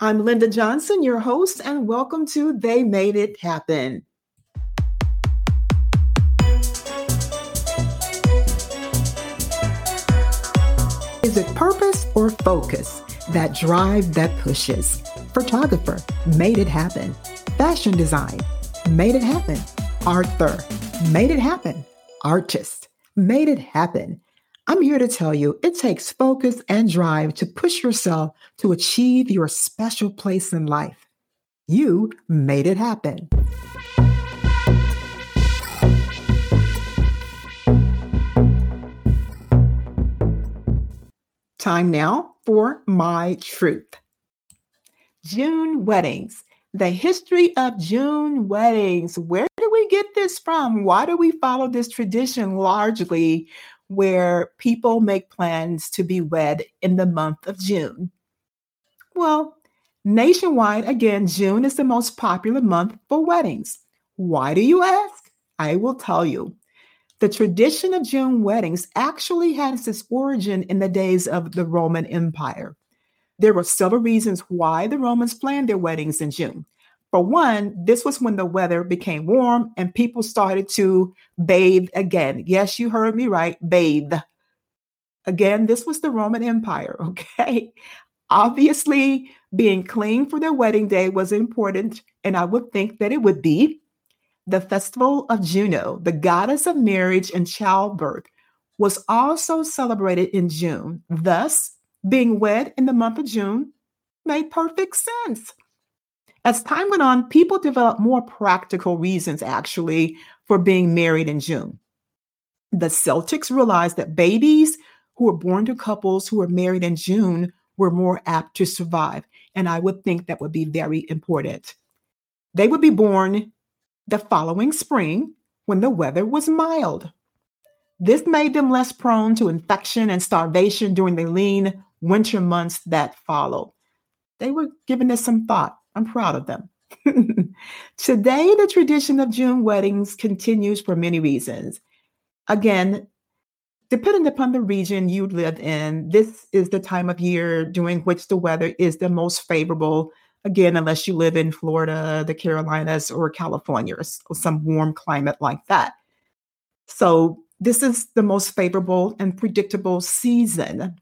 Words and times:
I'm 0.00 0.24
Linda 0.24 0.46
Johnson, 0.46 1.02
your 1.02 1.18
host, 1.18 1.60
and 1.64 1.88
welcome 1.88 2.24
to 2.28 2.52
They 2.52 2.84
Made 2.84 3.16
It 3.16 3.36
Happen. 3.40 4.06
Is 11.24 11.36
it 11.36 11.52
purpose 11.56 12.06
or 12.14 12.30
focus? 12.30 13.02
That 13.30 13.56
drive 13.58 14.14
that 14.14 14.30
pushes. 14.38 15.02
Photographer 15.34 15.98
made 16.36 16.58
it 16.58 16.68
happen. 16.68 17.12
Fashion 17.56 17.96
design 17.96 18.38
made 18.90 19.16
it 19.16 19.24
happen. 19.24 19.58
Author 20.06 20.64
made 21.10 21.32
it 21.32 21.40
happen. 21.40 21.84
Artist 22.22 22.88
made 23.16 23.48
it 23.48 23.58
happen. 23.58 24.20
I'm 24.70 24.82
here 24.82 24.98
to 24.98 25.08
tell 25.08 25.34
you 25.34 25.58
it 25.62 25.78
takes 25.78 26.12
focus 26.12 26.60
and 26.68 26.92
drive 26.92 27.32
to 27.34 27.46
push 27.46 27.82
yourself 27.82 28.36
to 28.58 28.72
achieve 28.72 29.30
your 29.30 29.48
special 29.48 30.10
place 30.10 30.52
in 30.52 30.66
life. 30.66 31.08
You 31.66 32.12
made 32.28 32.66
it 32.66 32.76
happen. 32.76 33.30
Time 41.58 41.90
now 41.90 42.34
for 42.44 42.82
my 42.86 43.38
truth. 43.40 43.94
June 45.24 45.86
weddings. 45.86 46.44
The 46.74 46.90
history 46.90 47.56
of 47.56 47.78
June 47.78 48.48
weddings. 48.48 49.18
Where 49.18 49.46
do 49.56 49.70
we 49.72 49.88
get 49.88 50.14
this 50.14 50.38
from? 50.38 50.84
Why 50.84 51.06
do 51.06 51.16
we 51.16 51.32
follow 51.32 51.68
this 51.68 51.88
tradition 51.88 52.56
largely 52.56 53.48
where 53.88 54.50
people 54.58 55.00
make 55.00 55.30
plans 55.30 55.90
to 55.90 56.04
be 56.04 56.20
wed 56.20 56.64
in 56.80 56.96
the 56.96 57.06
month 57.06 57.46
of 57.46 57.58
June? 57.58 58.10
Well, 59.14 59.56
nationwide, 60.04 60.86
again, 60.86 61.26
June 61.26 61.64
is 61.64 61.76
the 61.76 61.84
most 61.84 62.16
popular 62.16 62.60
month 62.60 62.96
for 63.08 63.24
weddings. 63.24 63.78
Why 64.16 64.54
do 64.54 64.60
you 64.60 64.82
ask? 64.82 65.30
I 65.58 65.76
will 65.76 65.94
tell 65.94 66.24
you. 66.24 66.54
The 67.20 67.28
tradition 67.28 67.94
of 67.94 68.04
June 68.04 68.44
weddings 68.44 68.86
actually 68.94 69.54
has 69.54 69.88
its 69.88 70.04
origin 70.08 70.62
in 70.64 70.78
the 70.78 70.88
days 70.88 71.26
of 71.26 71.52
the 71.52 71.66
Roman 71.66 72.06
Empire. 72.06 72.76
There 73.40 73.54
were 73.54 73.64
several 73.64 74.00
reasons 74.00 74.40
why 74.48 74.86
the 74.86 74.98
Romans 74.98 75.34
planned 75.34 75.68
their 75.68 75.78
weddings 75.78 76.20
in 76.20 76.30
June. 76.30 76.64
For 77.10 77.24
one, 77.24 77.74
this 77.84 78.04
was 78.04 78.20
when 78.20 78.36
the 78.36 78.44
weather 78.44 78.84
became 78.84 79.26
warm 79.26 79.72
and 79.76 79.94
people 79.94 80.22
started 80.22 80.68
to 80.70 81.14
bathe 81.42 81.88
again. 81.94 82.44
Yes, 82.46 82.78
you 82.78 82.90
heard 82.90 83.16
me 83.16 83.26
right, 83.26 83.56
bathe. 83.66 84.12
Again, 85.26 85.66
this 85.66 85.86
was 85.86 86.00
the 86.00 86.10
Roman 86.10 86.42
Empire, 86.42 86.96
okay? 87.00 87.72
Obviously, 88.30 89.30
being 89.54 89.84
clean 89.84 90.28
for 90.28 90.38
their 90.38 90.52
wedding 90.52 90.88
day 90.88 91.08
was 91.08 91.32
important, 91.32 92.02
and 92.24 92.36
I 92.36 92.44
would 92.44 92.72
think 92.72 92.98
that 92.98 93.12
it 93.12 93.22
would 93.22 93.40
be. 93.40 93.80
The 94.46 94.60
festival 94.60 95.26
of 95.28 95.42
Juno, 95.42 95.98
the 96.02 96.12
goddess 96.12 96.66
of 96.66 96.76
marriage 96.76 97.30
and 97.30 97.46
childbirth, 97.46 98.24
was 98.78 99.04
also 99.08 99.62
celebrated 99.62 100.28
in 100.30 100.48
June. 100.48 101.02
Thus, 101.10 101.72
being 102.06 102.38
wed 102.38 102.72
in 102.78 102.86
the 102.86 102.92
month 102.92 103.18
of 103.18 103.26
June 103.26 103.72
made 104.24 104.50
perfect 104.50 104.96
sense. 104.96 105.52
As 106.44 106.62
time 106.62 106.88
went 106.90 107.02
on, 107.02 107.28
people 107.28 107.58
developed 107.58 108.00
more 108.00 108.22
practical 108.22 108.96
reasons 108.96 109.42
actually 109.42 110.16
for 110.46 110.58
being 110.58 110.94
married 110.94 111.28
in 111.28 111.40
June. 111.40 111.78
The 112.72 112.86
Celtics 112.86 113.50
realized 113.50 113.96
that 113.96 114.14
babies 114.14 114.78
who 115.16 115.24
were 115.24 115.36
born 115.36 115.66
to 115.66 115.74
couples 115.74 116.28
who 116.28 116.38
were 116.38 116.48
married 116.48 116.84
in 116.84 116.96
June 116.96 117.52
were 117.76 117.90
more 117.90 118.20
apt 118.26 118.56
to 118.56 118.64
survive. 118.66 119.24
And 119.54 119.68
I 119.68 119.78
would 119.78 120.04
think 120.04 120.26
that 120.26 120.40
would 120.40 120.52
be 120.52 120.64
very 120.64 121.06
important. 121.08 121.74
They 122.54 122.68
would 122.68 122.80
be 122.80 122.90
born 122.90 123.52
the 124.06 124.18
following 124.18 124.72
spring 124.72 125.34
when 125.66 125.80
the 125.80 125.90
weather 125.90 126.24
was 126.24 126.48
mild. 126.48 127.10
This 128.00 128.26
made 128.26 128.54
them 128.54 128.70
less 128.70 128.92
prone 128.92 129.34
to 129.36 129.48
infection 129.48 130.08
and 130.08 130.22
starvation 130.22 130.94
during 130.94 131.16
the 131.16 131.26
lean 131.26 131.84
winter 132.00 132.40
months 132.40 132.80
that 132.86 133.16
followed. 133.26 133.72
They 134.38 134.50
were 134.50 134.68
giving 134.86 135.08
this 135.08 135.24
some 135.24 135.46
thought. 135.46 135.77
I'm 135.94 136.04
proud 136.04 136.36
of 136.36 136.46
them. 136.46 136.68
Today, 137.96 138.54
the 138.56 138.70
tradition 138.72 139.20
of 139.20 139.30
June 139.30 139.62
weddings 139.62 140.14
continues 140.14 140.80
for 140.80 140.96
many 140.96 141.20
reasons. 141.20 141.80
Again, 142.48 143.06
depending 143.90 144.26
upon 144.26 144.52
the 144.52 144.60
region 144.60 145.08
you 145.08 145.26
live 145.26 145.58
in, 145.58 146.08
this 146.08 146.46
is 146.52 146.70
the 146.70 146.80
time 146.80 147.10
of 147.10 147.20
year 147.20 147.64
during 147.64 148.00
which 148.00 148.28
the 148.28 148.36
weather 148.36 148.74
is 148.78 148.98
the 148.98 149.08
most 149.08 149.46
favorable 149.46 150.12
Again, 150.44 150.76
unless 150.76 151.08
you 151.08 151.14
live 151.14 151.36
in 151.36 151.50
Florida, 151.50 152.24
the 152.26 152.34
Carolinas, 152.34 153.10
or 153.10 153.28
California, 153.28 153.94
or 153.96 154.34
some 154.34 154.64
warm 154.64 154.94
climate 154.94 155.36
like 155.40 155.64
that. 155.66 155.94
So, 156.86 157.42
this 157.60 157.82
is 157.82 158.06
the 158.14 158.22
most 158.22 158.52
favorable 158.52 159.16
and 159.18 159.36
predictable 159.36 160.00
season 160.00 160.96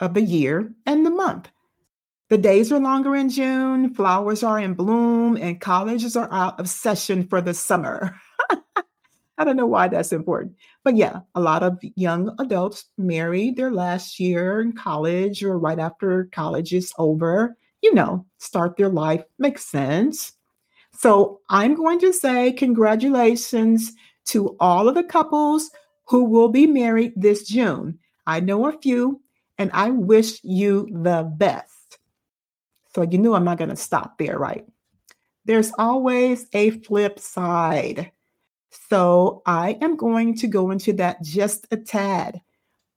of 0.00 0.14
the 0.14 0.22
year 0.22 0.72
and 0.86 1.06
the 1.06 1.10
month. 1.10 1.50
The 2.32 2.38
days 2.38 2.72
are 2.72 2.80
longer 2.80 3.14
in 3.14 3.28
June, 3.28 3.92
flowers 3.92 4.42
are 4.42 4.58
in 4.58 4.72
bloom, 4.72 5.36
and 5.36 5.60
colleges 5.60 6.16
are 6.16 6.32
out 6.32 6.58
of 6.58 6.66
session 6.66 7.28
for 7.28 7.42
the 7.42 7.52
summer. 7.52 8.18
I 9.36 9.44
don't 9.44 9.58
know 9.58 9.66
why 9.66 9.88
that's 9.88 10.14
important. 10.14 10.54
But 10.82 10.96
yeah, 10.96 11.20
a 11.34 11.40
lot 11.42 11.62
of 11.62 11.78
young 11.94 12.34
adults 12.38 12.86
marry 12.96 13.50
their 13.50 13.70
last 13.70 14.18
year 14.18 14.62
in 14.62 14.72
college 14.72 15.44
or 15.44 15.58
right 15.58 15.78
after 15.78 16.30
college 16.32 16.72
is 16.72 16.90
over 16.96 17.54
you 17.82 17.92
know, 17.92 18.24
start 18.38 18.78
their 18.78 18.88
life. 18.88 19.22
Makes 19.38 19.66
sense. 19.66 20.32
So 20.94 21.42
I'm 21.50 21.74
going 21.74 22.00
to 22.00 22.14
say 22.14 22.50
congratulations 22.52 23.92
to 24.28 24.56
all 24.58 24.88
of 24.88 24.94
the 24.94 25.04
couples 25.04 25.70
who 26.06 26.24
will 26.24 26.48
be 26.48 26.66
married 26.66 27.12
this 27.14 27.46
June. 27.46 27.98
I 28.26 28.40
know 28.40 28.66
a 28.70 28.78
few, 28.80 29.20
and 29.58 29.70
I 29.74 29.90
wish 29.90 30.42
you 30.42 30.88
the 30.90 31.30
best. 31.36 31.81
So 32.94 33.02
you 33.02 33.18
know 33.18 33.34
I'm 33.34 33.44
not 33.44 33.58
going 33.58 33.70
to 33.70 33.76
stop 33.76 34.18
there, 34.18 34.38
right? 34.38 34.66
There's 35.44 35.72
always 35.78 36.46
a 36.52 36.70
flip 36.70 37.18
side. 37.18 38.12
So 38.88 39.42
I 39.46 39.78
am 39.80 39.96
going 39.96 40.36
to 40.38 40.46
go 40.46 40.70
into 40.70 40.92
that 40.94 41.22
just 41.22 41.66
a 41.70 41.76
tad. 41.76 42.40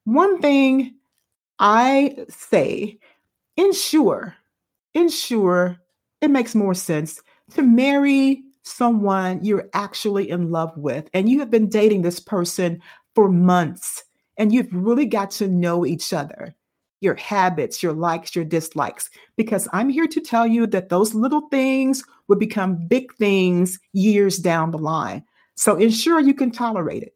One 0.04 0.40
thing 0.40 0.94
I 1.58 2.26
say 2.28 2.98
ensure 3.56 4.34
ensure 4.94 5.78
it 6.20 6.30
makes 6.30 6.54
more 6.54 6.74
sense 6.74 7.20
to 7.54 7.62
marry 7.62 8.42
someone 8.62 9.44
you're 9.44 9.68
actually 9.74 10.28
in 10.28 10.50
love 10.50 10.76
with 10.76 11.08
and 11.14 11.28
you 11.28 11.38
have 11.38 11.50
been 11.50 11.68
dating 11.68 12.02
this 12.02 12.18
person 12.18 12.80
for 13.14 13.28
months 13.28 14.04
and 14.36 14.52
you've 14.52 14.72
really 14.72 15.06
got 15.06 15.30
to 15.30 15.46
know 15.46 15.86
each 15.86 16.12
other 16.12 16.54
your 17.00 17.14
habits, 17.14 17.82
your 17.82 17.92
likes, 17.92 18.34
your 18.34 18.44
dislikes, 18.44 19.10
because 19.36 19.68
I'm 19.72 19.88
here 19.88 20.06
to 20.06 20.20
tell 20.20 20.46
you 20.46 20.66
that 20.68 20.88
those 20.88 21.14
little 21.14 21.48
things 21.48 22.04
will 22.28 22.36
become 22.36 22.86
big 22.86 23.14
things 23.14 23.78
years 23.92 24.38
down 24.38 24.70
the 24.70 24.78
line. 24.78 25.24
So 25.54 25.76
ensure 25.76 26.20
you 26.20 26.34
can 26.34 26.50
tolerate 26.50 27.02
it. 27.02 27.14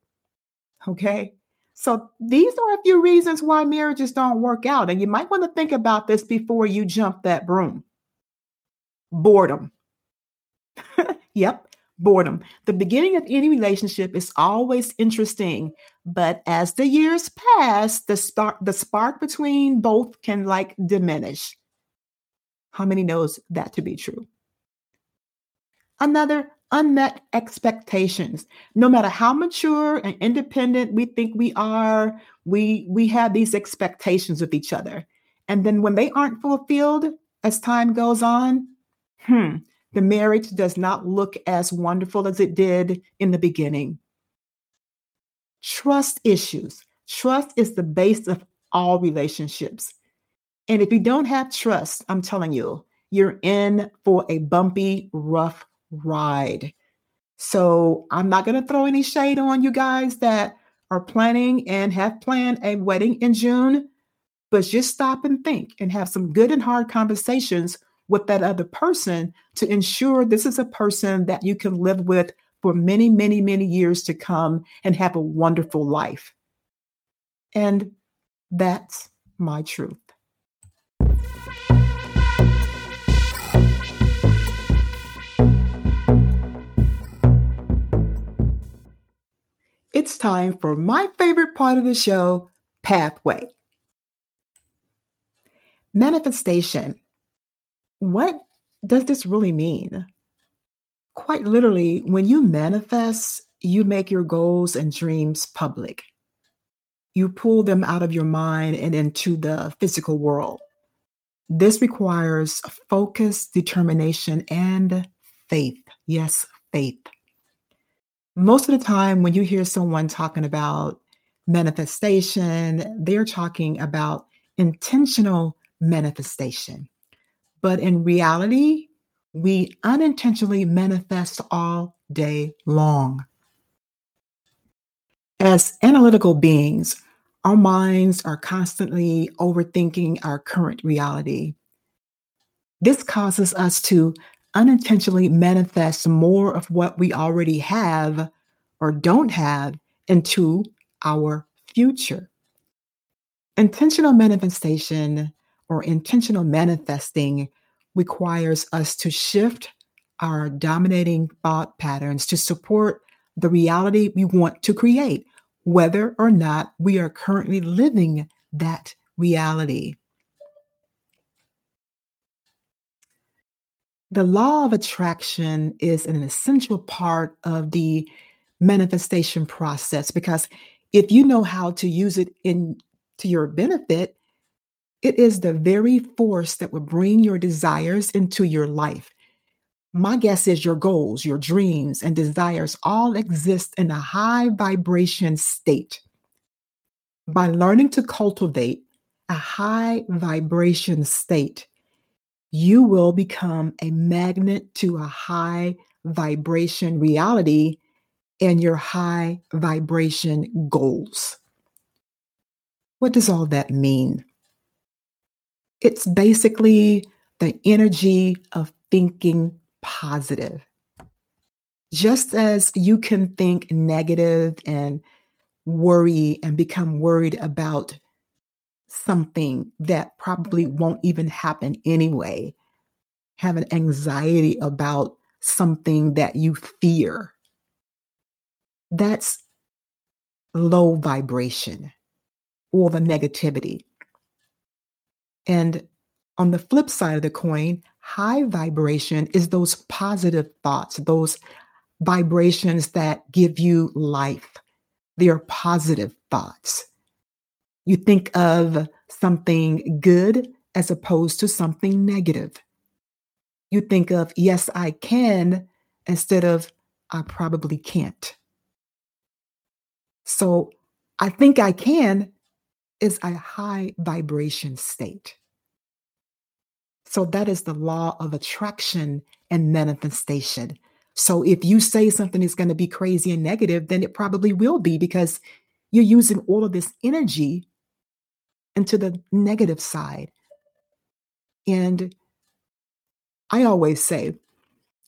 Okay. 0.89 1.35
So 1.75 2.11
these 2.21 2.53
are 2.53 2.75
a 2.75 2.83
few 2.83 3.01
reasons 3.03 3.43
why 3.43 3.65
marriages 3.65 4.13
don't 4.13 4.43
work 4.43 4.67
out. 4.67 4.91
And 4.91 5.01
you 5.01 5.07
might 5.07 5.31
want 5.31 5.43
to 5.45 5.51
think 5.53 5.73
about 5.73 6.07
this 6.07 6.23
before 6.23 6.67
you 6.67 6.85
jump 6.85 7.23
that 7.23 7.47
broom. 7.47 7.85
Boredom. 9.11 9.73
yep, 11.35 11.70
boredom. 12.00 12.41
The 12.65 12.72
beginning 12.72 13.16
of 13.16 13.25
any 13.28 13.49
relationship 13.49 14.16
is 14.16 14.33
always 14.37 14.94
interesting, 14.99 15.72
but 16.05 16.43
as 16.47 16.75
the 16.75 16.87
years 16.87 17.31
pass, 17.31 18.00
the 18.03 18.16
spark 18.16 18.56
the 18.61 18.72
spark 18.72 19.21
between 19.21 19.81
both 19.81 20.21
can 20.22 20.44
like 20.44 20.75
diminish. 20.84 21.56
How 22.72 22.84
many 22.84 23.05
knows 23.05 23.39
that 23.51 23.72
to 23.75 23.83
be 23.83 23.97
true? 23.97 24.27
Another 26.01 26.51
unmet 26.72 27.21
expectations. 27.33 28.47
No 28.75 28.89
matter 28.89 29.09
how 29.09 29.33
mature 29.33 29.98
and 29.98 30.16
independent 30.21 30.92
we 30.92 31.04
think 31.04 31.34
we 31.34 31.53
are, 31.54 32.21
we 32.45 32.86
we 32.89 33.09
have 33.09 33.33
these 33.33 33.54
expectations 33.54 34.41
with 34.41 34.54
each 34.54 34.72
other. 34.72 35.07
And 35.48 35.65
then 35.65 35.83
when 35.83 35.97
they 35.97 36.10
aren't 36.13 36.41
fulfilled 36.41 37.07
as 37.42 37.60
time 37.60 37.92
goes 37.92 38.22
on, 38.22 38.69
hmm, 39.19 39.57
the 39.92 40.03
marriage 40.03 40.51
does 40.51 40.77
not 40.77 41.07
look 41.07 41.37
as 41.47 41.72
wonderful 41.72 42.28
as 42.28 42.41
it 42.41 42.54
did 42.54 43.03
in 43.19 43.31
the 43.31 43.39
beginning. 43.39 43.98
Trust 45.63 46.21
issues. 46.25 46.84
Trust 47.09 47.53
is 47.57 47.75
the 47.75 47.83
base 47.83 48.28
of 48.28 48.45
all 48.72 49.01
relationships. 49.01 49.92
And 50.69 50.81
if 50.81 50.92
you 50.92 51.01
don't 51.01 51.25
have 51.25 51.53
trust, 51.53 52.04
I'm 52.09 52.22
telling 52.22 52.53
you, 52.53 52.84
you're 53.10 53.41
in 53.42 53.91
for 54.04 54.25
a 54.28 54.39
bumpy, 54.39 55.10
rough 55.13 55.66
ride. 55.91 56.72
So 57.37 58.07
I'm 58.13 58.28
not 58.28 58.45
going 58.45 58.60
to 58.60 58.69
throw 58.69 58.87
any 58.87 59.03
shade 59.03 59.39
on 59.41 59.63
you 59.63 59.72
guys 59.72 60.19
that 60.19 60.57
are 60.92 61.01
planning 61.01 61.69
and 61.69 61.92
have 61.92 62.21
planned 62.21 62.60
a 62.63 62.77
wedding 62.77 63.16
in 63.16 63.34
June. 63.34 63.89
but 64.51 64.65
just 64.65 64.92
stop 64.92 65.25
and 65.25 65.42
think 65.45 65.75
and 65.81 65.92
have 65.92 66.09
some 66.09 66.33
good 66.33 66.51
and 66.51 66.63
hard 66.63 66.89
conversations 66.89 67.78
with 68.10 68.27
that 68.27 68.42
other 68.42 68.65
person 68.65 69.33
to 69.54 69.72
ensure 69.72 70.24
this 70.24 70.45
is 70.45 70.59
a 70.59 70.65
person 70.65 71.27
that 71.27 71.45
you 71.45 71.54
can 71.54 71.77
live 71.77 72.01
with 72.01 72.33
for 72.60 72.74
many, 72.74 73.09
many, 73.09 73.41
many 73.41 73.65
years 73.65 74.03
to 74.03 74.12
come 74.12 74.65
and 74.84 74.97
have 74.97 75.15
a 75.15 75.21
wonderful 75.21 75.86
life. 75.86 76.34
And 77.54 77.92
that's 78.51 79.10
my 79.39 79.62
truth. 79.62 79.97
It's 89.92 90.18
time 90.18 90.59
for 90.59 90.74
my 90.77 91.09
favorite 91.16 91.54
part 91.54 91.78
of 91.78 91.84
the 91.84 91.95
show 91.95 92.51
pathway. 92.83 93.47
Manifestation. 95.95 97.01
What 98.01 98.41
does 98.85 99.05
this 99.05 99.25
really 99.25 99.53
mean? 99.53 100.07
Quite 101.15 101.45
literally, 101.45 102.01
when 102.01 102.27
you 102.27 102.43
manifest, 102.43 103.43
you 103.61 103.85
make 103.85 104.11
your 104.11 104.25
goals 104.25 104.75
and 104.75 104.93
dreams 104.93 105.47
public. 105.47 106.03
You 107.15 107.29
pull 107.29 107.63
them 107.63 107.85
out 107.85 108.03
of 108.03 108.13
your 108.13 108.25
mind 108.25 108.77
and 108.77 108.95
into 108.95 109.37
the 109.37 109.75
physical 109.81 110.19
world. 110.19 110.61
This 111.49 111.83
requires 111.83 112.61
focus, 112.89 113.49
determination, 113.49 114.45
and 114.49 115.07
faith. 115.49 115.83
Yes, 116.07 116.47
faith. 116.73 117.01
Most 118.37 118.69
of 118.69 118.79
the 118.79 118.85
time, 118.85 119.23
when 119.23 119.35
you 119.35 119.43
hear 119.43 119.65
someone 119.65 120.09
talking 120.09 120.45
about 120.45 121.01
manifestation, 121.47 123.05
they're 123.05 123.25
talking 123.25 123.81
about 123.81 124.27
intentional 124.57 125.57
manifestation. 125.81 126.89
But 127.62 127.80
in 127.80 128.04
reality, 128.04 128.89
we 129.33 129.77
unintentionally 129.84 130.65
manifest 130.65 131.41
all 131.51 131.97
day 132.12 132.54
long. 132.66 133.24
As 135.39 135.78
analytical 135.83 136.34
beings, 136.34 137.03
our 137.45 137.57
minds 137.57 138.22
are 138.24 138.36
constantly 138.36 139.30
overthinking 139.39 140.18
our 140.24 140.39
current 140.39 140.83
reality. 140.84 141.54
This 142.80 143.03
causes 143.03 143.54
us 143.54 143.80
to 143.83 144.15
unintentionally 144.54 145.28
manifest 145.28 146.09
more 146.09 146.54
of 146.54 146.71
what 146.71 146.98
we 146.98 147.13
already 147.13 147.59
have 147.59 148.30
or 148.80 148.92
don't 148.92 149.30
have 149.30 149.78
into 150.09 150.65
our 151.04 151.47
future. 151.74 152.30
Intentional 153.56 154.13
manifestation 154.13 155.33
or 155.71 155.83
intentional 155.84 156.45
manifesting 156.45 157.49
requires 157.95 158.67
us 158.72 158.97
to 158.97 159.11
shift 159.11 159.71
our 160.19 160.51
dominating 160.51 161.31
thought 161.43 161.78
patterns 161.78 162.27
to 162.27 162.37
support 162.37 163.01
the 163.37 163.49
reality 163.49 164.13
we 164.15 164.25
want 164.25 164.63
to 164.63 164.75
create, 164.75 165.25
whether 165.63 166.15
or 166.19 166.31
not 166.31 166.75
we 166.78 166.99
are 166.99 167.09
currently 167.09 167.61
living 167.61 168.28
that 168.53 168.95
reality. 169.17 169.95
The 174.11 174.25
law 174.25 174.66
of 174.66 174.73
attraction 174.73 175.77
is 175.78 176.05
an 176.05 176.21
essential 176.23 176.81
part 176.81 177.37
of 177.45 177.71
the 177.71 178.09
manifestation 178.59 179.47
process 179.47 180.11
because 180.11 180.49
if 180.93 181.13
you 181.13 181.25
know 181.25 181.45
how 181.45 181.71
to 181.71 181.89
use 181.89 182.19
it 182.19 182.34
in 182.43 182.77
to 183.19 183.28
your 183.28 183.47
benefit, 183.47 184.16
it 185.03 185.19
is 185.19 185.41
the 185.41 185.55
very 185.55 185.99
force 185.99 186.57
that 186.57 186.73
will 186.73 186.81
bring 186.81 187.21
your 187.21 187.39
desires 187.39 188.11
into 188.11 188.45
your 188.45 188.67
life. 188.67 189.11
My 189.93 190.17
guess 190.17 190.47
is 190.47 190.65
your 190.65 190.77
goals, 190.77 191.25
your 191.25 191.39
dreams, 191.39 192.03
and 192.03 192.15
desires 192.15 192.77
all 192.83 193.17
exist 193.17 193.75
in 193.77 193.91
a 193.91 193.99
high 193.99 194.51
vibration 194.51 195.37
state. 195.37 196.01
By 197.27 197.49
learning 197.49 197.91
to 197.91 198.03
cultivate 198.03 198.83
a 199.29 199.35
high 199.35 200.05
vibration 200.09 201.05
state, 201.05 201.67
you 202.53 202.83
will 202.83 203.13
become 203.13 203.75
a 203.83 203.91
magnet 203.91 204.75
to 204.77 204.97
a 204.97 205.07
high 205.07 205.77
vibration 206.05 206.99
reality 206.99 207.79
and 208.41 208.63
your 208.63 208.77
high 208.77 209.41
vibration 209.53 210.69
goals. 210.69 211.39
What 212.99 213.13
does 213.13 213.29
all 213.29 213.47
that 213.47 213.71
mean? 213.71 214.25
It's 215.80 216.06
basically 216.06 217.09
the 217.38 217.59
energy 217.65 218.36
of 218.53 218.72
thinking 218.91 219.59
positive. 219.82 220.60
Just 221.92 222.34
as 222.34 222.71
you 222.74 222.98
can 222.98 223.28
think 223.34 223.71
negative 223.71 224.56
and 224.66 225.00
worry 225.65 226.38
and 226.42 226.56
become 226.56 227.00
worried 227.00 227.38
about 227.41 227.98
something 228.88 229.72
that 229.80 230.16
probably 230.18 230.66
won't 230.66 231.00
even 231.03 231.28
happen 231.28 231.77
anyway, 231.84 232.54
have 233.36 233.56
an 233.56 233.72
anxiety 233.72 234.59
about 234.60 235.16
something 235.41 236.15
that 236.15 236.36
you 236.36 236.54
fear, 236.54 237.32
that's 238.91 239.42
low 240.53 240.97
vibration 240.97 241.92
or 242.72 242.91
the 242.91 242.98
negativity. 242.98 243.84
And 245.51 245.83
on 246.39 246.53
the 246.53 246.61
flip 246.61 246.89
side 246.89 247.17
of 247.17 247.23
the 247.23 247.31
coin, 247.31 247.83
high 247.99 248.45
vibration 248.45 249.27
is 249.35 249.49
those 249.49 249.75
positive 249.89 250.49
thoughts, 250.63 250.97
those 250.99 251.39
vibrations 252.01 252.93
that 252.93 253.29
give 253.33 253.59
you 253.59 253.91
life. 253.97 254.55
They 255.17 255.29
are 255.29 255.41
positive 255.41 256.14
thoughts. 256.31 256.87
You 257.85 257.97
think 257.97 258.31
of 258.37 258.88
something 259.09 259.99
good 259.99 260.55
as 260.76 260.88
opposed 260.88 261.41
to 261.41 261.49
something 261.49 262.07
negative. 262.07 262.52
You 263.73 263.81
think 263.81 264.12
of, 264.12 264.33
yes, 264.37 264.71
I 264.73 264.93
can, 264.93 265.69
instead 266.07 266.45
of, 266.45 266.73
I 267.11 267.23
probably 267.23 267.76
can't. 267.76 268.37
So 270.25 270.71
I 271.19 271.29
think 271.29 271.59
I 271.59 271.73
can 271.73 272.31
is 273.00 273.19
a 273.23 273.33
high 273.33 273.95
vibration 273.99 274.76
state. 274.76 275.37
So 277.11 277.25
that 277.25 277.49
is 277.49 277.62
the 277.62 277.75
law 277.75 278.16
of 278.21 278.33
attraction 278.33 279.23
and 279.50 279.73
manifestation. 279.73 280.78
So 281.14 281.42
if 281.42 281.64
you 281.64 281.80
say 281.80 282.08
something 282.08 282.40
is 282.40 282.54
going 282.54 282.68
to 282.68 282.75
be 282.76 282.87
crazy 282.87 283.32
and 283.32 283.42
negative, 283.42 283.88
then 283.88 284.04
it 284.04 284.14
probably 284.14 284.52
will 284.52 284.78
be 284.78 284.96
because 284.96 285.40
you're 285.90 286.04
using 286.04 286.38
all 286.46 286.64
of 286.64 286.70
this 286.70 286.92
energy 287.02 287.66
into 288.76 288.96
the 288.96 289.20
negative 289.32 289.80
side. 289.80 290.30
And 291.66 292.14
I 293.50 293.64
always 293.64 294.04
say 294.04 294.37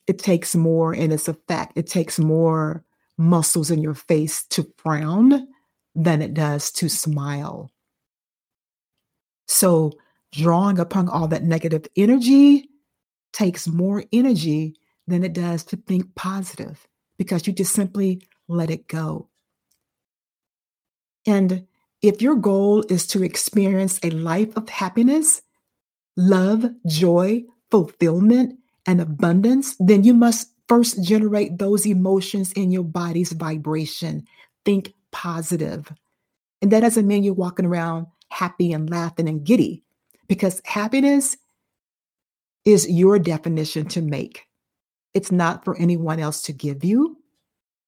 it 0.08 0.18
takes 0.18 0.56
more, 0.56 0.92
and 0.92 1.12
it's 1.12 1.28
a 1.28 1.34
fact, 1.34 1.74
it 1.76 1.86
takes 1.86 2.18
more 2.18 2.82
muscles 3.16 3.70
in 3.70 3.80
your 3.80 3.94
face 3.94 4.42
to 4.46 4.66
frown 4.76 5.46
than 5.94 6.20
it 6.20 6.34
does 6.34 6.72
to 6.72 6.88
smile. 6.88 7.70
So, 9.46 9.92
drawing 10.32 10.78
upon 10.78 11.08
all 11.08 11.28
that 11.28 11.44
negative 11.44 11.86
energy 11.96 12.68
takes 13.32 13.68
more 13.68 14.04
energy 14.12 14.74
than 15.06 15.24
it 15.24 15.32
does 15.32 15.64
to 15.64 15.76
think 15.76 16.14
positive 16.14 16.86
because 17.18 17.46
you 17.46 17.52
just 17.52 17.74
simply 17.74 18.26
let 18.48 18.70
it 18.70 18.88
go. 18.88 19.28
And 21.26 21.66
if 22.00 22.20
your 22.20 22.34
goal 22.34 22.84
is 22.88 23.06
to 23.08 23.22
experience 23.22 24.00
a 24.02 24.10
life 24.10 24.56
of 24.56 24.68
happiness, 24.68 25.42
love, 26.16 26.68
joy, 26.86 27.44
fulfillment, 27.70 28.58
and 28.86 29.00
abundance, 29.00 29.76
then 29.78 30.02
you 30.02 30.14
must 30.14 30.50
first 30.68 31.02
generate 31.02 31.58
those 31.58 31.86
emotions 31.86 32.52
in 32.52 32.72
your 32.72 32.82
body's 32.82 33.32
vibration. 33.32 34.26
Think 34.64 34.94
positive. 35.12 35.92
And 36.60 36.70
that 36.72 36.80
doesn't 36.80 37.06
mean 37.06 37.22
you're 37.22 37.34
walking 37.34 37.66
around 37.66 38.06
happy 38.30 38.72
and 38.72 38.88
laughing 38.90 39.28
and 39.28 39.44
giddy 39.44 39.84
because 40.32 40.62
happiness 40.64 41.36
is 42.64 42.88
your 42.88 43.18
definition 43.18 43.86
to 43.86 44.00
make. 44.00 44.46
It's 45.12 45.30
not 45.30 45.62
for 45.62 45.76
anyone 45.76 46.20
else 46.20 46.40
to 46.44 46.54
give 46.54 46.82
you. 46.82 47.18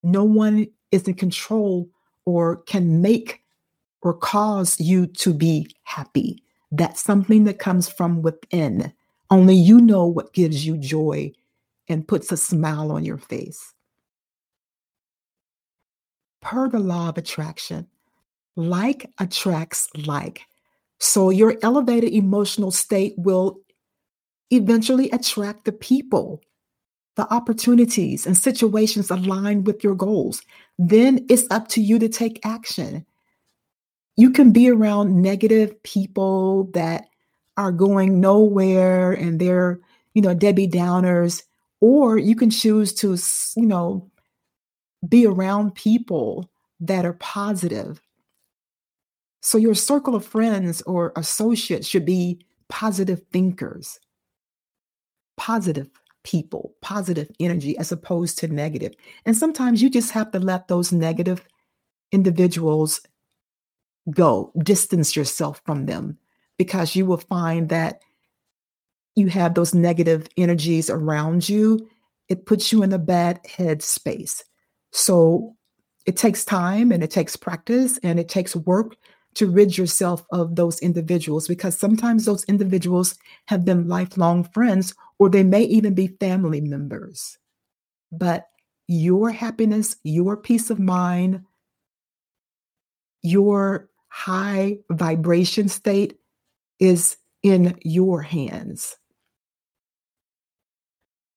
No 0.02 0.24
one 0.24 0.66
is 0.92 1.08
in 1.08 1.14
control 1.14 1.88
or 2.26 2.56
can 2.64 3.00
make 3.00 3.40
or 4.02 4.12
cause 4.12 4.78
you 4.78 5.06
to 5.06 5.32
be 5.32 5.74
happy. 5.84 6.42
That's 6.70 7.00
something 7.00 7.44
that 7.44 7.58
comes 7.58 7.88
from 7.88 8.20
within. 8.20 8.92
Only 9.30 9.54
you 9.54 9.80
know 9.80 10.04
what 10.04 10.34
gives 10.34 10.66
you 10.66 10.76
joy 10.76 11.32
and 11.88 12.06
puts 12.06 12.30
a 12.30 12.36
smile 12.36 12.92
on 12.92 13.06
your 13.06 13.16
face. 13.16 13.72
Per 16.42 16.68
the 16.68 16.78
law 16.78 17.08
of 17.08 17.16
attraction, 17.16 17.86
like 18.54 19.10
attracts 19.18 19.88
like. 20.06 20.42
So 21.00 21.30
your 21.30 21.56
elevated 21.62 22.12
emotional 22.12 22.70
state 22.70 23.14
will 23.16 23.60
eventually 24.50 25.10
attract 25.10 25.64
the 25.64 25.72
people, 25.72 26.40
the 27.16 27.32
opportunities, 27.32 28.26
and 28.26 28.36
situations 28.36 29.10
aligned 29.10 29.66
with 29.66 29.82
your 29.82 29.94
goals. 29.94 30.42
Then 30.78 31.24
it's 31.28 31.46
up 31.50 31.68
to 31.68 31.82
you 31.82 31.98
to 31.98 32.08
take 32.08 32.44
action. 32.44 33.04
You 34.16 34.30
can 34.30 34.52
be 34.52 34.70
around 34.70 35.20
negative 35.20 35.82
people 35.82 36.70
that 36.74 37.06
are 37.56 37.72
going 37.72 38.20
nowhere 38.20 39.12
and 39.12 39.40
they're, 39.40 39.80
you 40.14 40.22
know, 40.22 40.34
Debbie 40.34 40.68
Downers, 40.68 41.42
or 41.80 42.18
you 42.18 42.36
can 42.36 42.50
choose 42.50 42.92
to, 42.94 43.16
you 43.60 43.66
know, 43.66 44.10
be 45.08 45.26
around 45.26 45.74
people 45.74 46.48
that 46.80 47.04
are 47.04 47.14
positive. 47.14 48.00
So 49.44 49.58
your 49.58 49.74
circle 49.74 50.14
of 50.14 50.24
friends 50.24 50.80
or 50.86 51.12
associates 51.16 51.86
should 51.86 52.06
be 52.06 52.40
positive 52.70 53.20
thinkers, 53.30 54.00
positive 55.36 55.90
people, 56.22 56.72
positive 56.80 57.30
energy, 57.38 57.76
as 57.76 57.92
opposed 57.92 58.38
to 58.38 58.48
negative. 58.48 58.94
And 59.26 59.36
sometimes 59.36 59.82
you 59.82 59.90
just 59.90 60.12
have 60.12 60.32
to 60.32 60.38
let 60.38 60.68
those 60.68 60.92
negative 60.92 61.46
individuals 62.10 63.02
go, 64.10 64.50
distance 64.62 65.14
yourself 65.14 65.60
from 65.66 65.84
them, 65.84 66.16
because 66.56 66.96
you 66.96 67.04
will 67.04 67.18
find 67.18 67.68
that 67.68 68.00
you 69.14 69.28
have 69.28 69.52
those 69.52 69.74
negative 69.74 70.26
energies 70.38 70.88
around 70.88 71.50
you. 71.50 71.86
It 72.30 72.46
puts 72.46 72.72
you 72.72 72.82
in 72.82 72.94
a 72.94 72.98
bad 72.98 73.40
head 73.44 73.82
space. 73.82 74.42
So 74.92 75.54
it 76.06 76.16
takes 76.16 76.46
time 76.46 76.90
and 76.90 77.04
it 77.04 77.10
takes 77.10 77.36
practice 77.36 77.98
and 78.02 78.18
it 78.18 78.30
takes 78.30 78.56
work 78.56 78.96
to 79.34 79.50
rid 79.50 79.76
yourself 79.76 80.24
of 80.30 80.56
those 80.56 80.80
individuals 80.80 81.48
because 81.48 81.76
sometimes 81.76 82.24
those 82.24 82.44
individuals 82.44 83.16
have 83.46 83.64
been 83.64 83.88
lifelong 83.88 84.44
friends 84.44 84.94
or 85.18 85.28
they 85.28 85.42
may 85.42 85.62
even 85.62 85.94
be 85.94 86.16
family 86.20 86.60
members. 86.60 87.38
But 88.12 88.48
your 88.86 89.30
happiness, 89.30 89.96
your 90.04 90.36
peace 90.36 90.70
of 90.70 90.78
mind, 90.78 91.44
your 93.22 93.88
high 94.08 94.78
vibration 94.90 95.68
state 95.68 96.18
is 96.78 97.16
in 97.42 97.78
your 97.82 98.22
hands. 98.22 98.96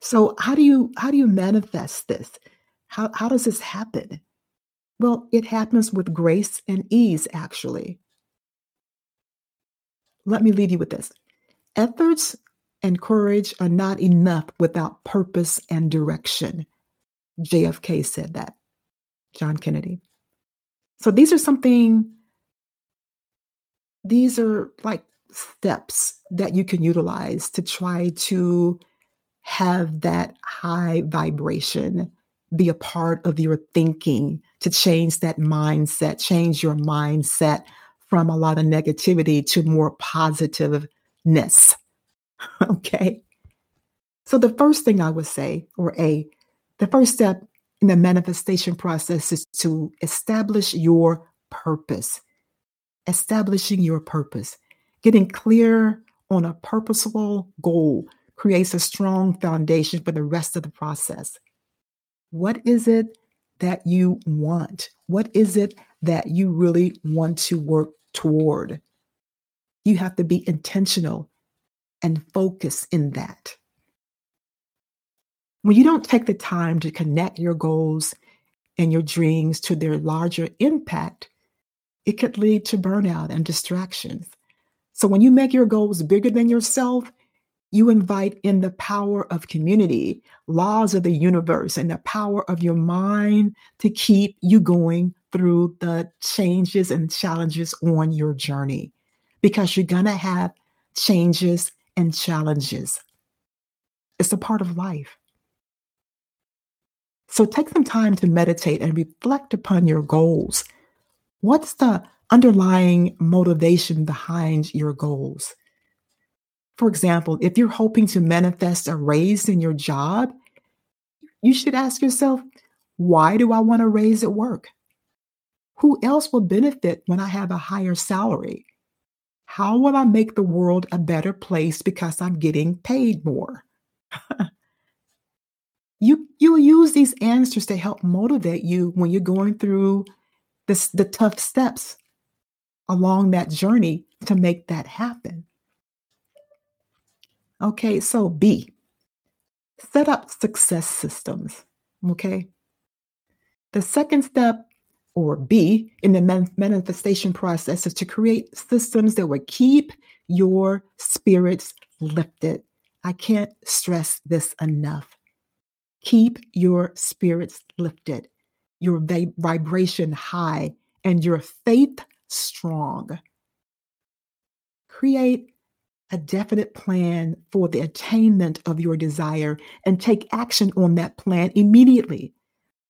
So 0.02 0.36
how 0.40 0.56
do 0.56 0.62
you 0.62 0.92
how 0.98 1.12
do 1.12 1.18
you 1.18 1.28
manifest 1.28 2.08
this? 2.08 2.30
How 2.88 3.10
how 3.14 3.30
does 3.30 3.46
this 3.46 3.60
happen? 3.60 4.22
Well, 5.00 5.28
it 5.32 5.46
happens 5.46 5.94
with 5.94 6.14
grace 6.14 6.62
and 6.68 6.86
ease 6.90 7.28
actually. 7.34 8.00
Let 10.26 10.42
me 10.42 10.52
leave 10.52 10.72
you 10.72 10.78
with 10.78 10.90
this. 10.90 11.12
Efforts 11.76 12.36
and 12.82 13.00
courage 13.00 13.54
are 13.60 13.70
not 13.70 14.00
enough 14.00 14.46
without 14.60 15.04
purpose 15.04 15.62
and 15.70 15.90
direction. 15.90 16.66
JFK 17.40 18.06
said 18.06 18.34
that. 18.34 18.56
John 19.34 19.58
Kennedy. 19.58 20.02
So 21.00 21.12
these 21.12 21.32
are 21.32 21.38
something 21.38 22.12
these 24.04 24.40
are 24.40 24.72
like 24.84 25.04
steps 25.32 26.20
that 26.32 26.56
you 26.56 26.64
can 26.64 26.82
utilize 26.82 27.50
to 27.52 27.62
try 27.62 28.10
to 28.16 28.80
have 29.42 30.02
that 30.02 30.36
high 30.44 31.04
vibration 31.06 32.12
be 32.56 32.70
a 32.70 32.74
part 32.74 33.26
of 33.26 33.40
your 33.40 33.60
thinking 33.74 34.42
to 34.62 34.70
change 34.70 35.20
that 35.20 35.38
mindset, 35.38 36.24
change 36.24 36.64
your 36.64 36.76
mindset 36.76 37.64
from 38.08 38.30
a 38.30 38.38
lot 38.38 38.58
of 38.58 38.66
negativity 38.66 39.46
to 39.46 39.64
more 39.64 39.92
positiveness. 40.00 41.76
okay. 42.70 43.22
So, 44.26 44.38
the 44.38 44.50
first 44.50 44.86
thing 44.86 45.02
I 45.02 45.10
would 45.10 45.26
say, 45.26 45.68
or 45.78 45.94
A, 46.00 46.28
the 46.80 46.88
first 46.88 47.14
step 47.14 47.44
in 47.82 47.88
the 47.88 47.96
manifestation 47.96 48.76
process 48.76 49.32
is 49.32 49.46
to 49.60 49.92
establish 50.02 50.74
your 50.74 51.30
purpose. 51.50 52.22
Establishing 53.08 53.82
your 53.82 54.02
purpose, 54.02 54.58
getting 55.02 55.30
clear 55.30 56.04
on 56.30 56.44
a 56.44 56.56
purposeful 56.56 57.50
goal 57.62 58.06
creates 58.36 58.74
a 58.74 58.80
strong 58.80 59.40
foundation 59.40 60.04
for 60.04 60.12
the 60.12 60.24
rest 60.24 60.58
of 60.58 60.64
the 60.64 60.70
process. 60.70 61.40
What 62.32 62.60
is 62.66 62.88
it 62.88 63.18
that 63.60 63.86
you 63.86 64.20
want? 64.26 64.90
What 65.08 65.30
is 65.34 65.58
it 65.58 65.76
that 66.02 66.28
you 66.28 66.52
really 66.52 67.00
want 67.04 67.38
to 67.40 67.60
work 67.60 67.90
toward? 68.14 68.82
You 69.86 69.98
have 69.98 70.16
to 70.18 70.24
be 70.24 70.48
intentional 70.48 71.30
and 72.02 72.24
focus 72.34 72.88
in 72.92 73.12
that. 73.12 73.56
When 75.62 75.76
you 75.76 75.84
don't 75.84 76.04
take 76.04 76.26
the 76.26 76.34
time 76.34 76.80
to 76.82 76.92
connect 76.92 77.40
your 77.40 77.54
goals 77.54 78.14
and 78.78 78.92
your 78.92 79.02
dreams 79.02 79.60
to 79.62 79.76
their 79.76 79.98
larger 79.98 80.50
impact, 80.60 81.30
it 82.06 82.14
could 82.14 82.38
lead 82.38 82.64
to 82.66 82.78
burnout 82.78 83.30
and 83.30 83.44
distractions. 83.44 84.28
So, 84.94 85.08
when 85.08 85.22
you 85.22 85.30
make 85.30 85.54
your 85.54 85.66
goals 85.66 86.02
bigger 86.04 86.30
than 86.30 86.50
yourself, 86.50 87.12
you 87.72 87.90
invite 87.90 88.40
in 88.44 88.62
the 88.62 88.72
power 88.72 89.32
of 89.32 89.48
community, 89.48 90.24
laws 90.48 90.94
of 90.94 91.04
the 91.04 91.12
universe, 91.12 91.78
and 91.78 91.92
the 91.92 91.98
power 92.00 92.50
of 92.50 92.64
your 92.64 92.76
mind 92.76 93.56
to 93.80 93.90
keep 93.90 94.38
you 94.42 94.60
going 94.60 95.14
through 95.32 95.76
the 95.80 96.10
changes 96.22 96.92
and 96.92 97.12
challenges 97.12 97.74
on 97.84 98.12
your 98.12 98.34
journey 98.34 98.92
because 99.42 99.76
you're 99.76 99.86
going 99.86 100.06
to 100.06 100.12
have 100.12 100.52
changes 100.96 101.72
and 101.98 102.14
challenges. 102.14 103.00
It's 104.20 104.32
a 104.32 104.38
part 104.38 104.62
of 104.62 104.78
life. 104.78 105.18
So 107.28 107.46
take 107.46 107.70
some 107.70 107.84
time 107.84 108.16
to 108.16 108.28
meditate 108.28 108.82
and 108.82 108.96
reflect 108.96 109.54
upon 109.54 109.88
your 109.88 110.02
goals. 110.02 110.64
What's 111.42 111.74
the 111.74 112.02
underlying 112.32 113.16
motivation 113.20 114.06
behind 114.06 114.74
your 114.74 114.94
goals? 114.94 115.54
For 116.78 116.88
example, 116.88 117.38
if 117.42 117.58
you're 117.58 117.68
hoping 117.68 118.06
to 118.08 118.20
manifest 118.20 118.88
a 118.88 118.96
raise 118.96 119.50
in 119.50 119.60
your 119.60 119.74
job, 119.74 120.32
you 121.42 121.54
should 121.54 121.74
ask 121.74 122.02
yourself, 122.02 122.42
why 122.98 123.38
do 123.38 123.52
I 123.52 123.60
want 123.60 123.82
a 123.82 123.88
raise 123.88 124.24
at 124.24 124.34
work? 124.34 124.68
Who 125.80 126.00
else 126.04 126.32
will 126.32 126.42
benefit 126.42 127.04
when 127.06 127.20
I 127.20 127.28
have 127.28 127.52
a 127.52 127.58
higher 127.58 127.96
salary? 127.96 128.66
How 129.46 129.78
will 129.78 129.96
I 129.96 130.04
make 130.04 130.36
the 130.36 130.44
world 130.44 130.86
a 130.92 130.98
better 130.98 131.34
place 131.34 131.82
because 131.82 132.22
I'm 132.22 132.38
getting 132.38 132.76
paid 132.78 133.24
more? 133.24 133.64
you 136.00 136.28
you 136.40 136.58
use 136.58 136.94
these 136.94 137.16
answers 137.22 137.66
to 137.68 137.78
help 137.78 138.04
motivate 138.04 138.64
you 138.64 138.92
when 138.96 139.10
you're 139.10 139.22
going 139.22 139.58
through 139.58 140.06
this 140.68 140.90
the 140.90 141.06
tough 141.06 141.40
steps 141.40 141.98
along 142.90 143.32
that 143.32 143.50
journey 143.50 144.06
to 144.26 144.36
make 144.36 144.68
that 144.68 144.86
happen. 144.86 145.47
Okay, 147.62 148.00
so 148.00 148.30
B, 148.30 148.74
set 149.80 150.08
up 150.08 150.30
success 150.30 150.88
systems. 150.88 151.66
Okay. 152.10 152.48
The 153.74 153.82
second 153.82 154.24
step, 154.24 154.68
or 155.16 155.36
B, 155.36 155.92
in 156.04 156.12
the 156.12 156.50
manifestation 156.58 157.34
process 157.34 157.88
is 157.88 157.94
to 157.96 158.06
create 158.06 158.56
systems 158.56 159.16
that 159.16 159.28
will 159.28 159.44
keep 159.48 159.92
your 160.28 160.84
spirits 160.98 161.74
lifted. 162.00 162.62
I 163.04 163.14
can't 163.14 163.52
stress 163.66 164.22
this 164.26 164.54
enough. 164.62 165.18
Keep 166.02 166.40
your 166.54 166.92
spirits 166.94 167.60
lifted, 167.80 168.28
your 168.80 169.02
vibration 169.38 170.12
high, 170.12 170.76
and 171.04 171.26
your 171.26 171.40
faith 171.40 172.00
strong. 172.28 173.20
Create 174.88 175.52
a 176.12 176.18
definite 176.18 176.74
plan 176.74 177.36
for 177.52 177.68
the 177.68 177.82
attainment 177.82 178.62
of 178.66 178.80
your 178.80 178.96
desire 178.96 179.58
and 179.86 180.00
take 180.00 180.28
action 180.32 180.72
on 180.78 180.96
that 180.96 181.18
plan 181.18 181.52
immediately. 181.56 182.34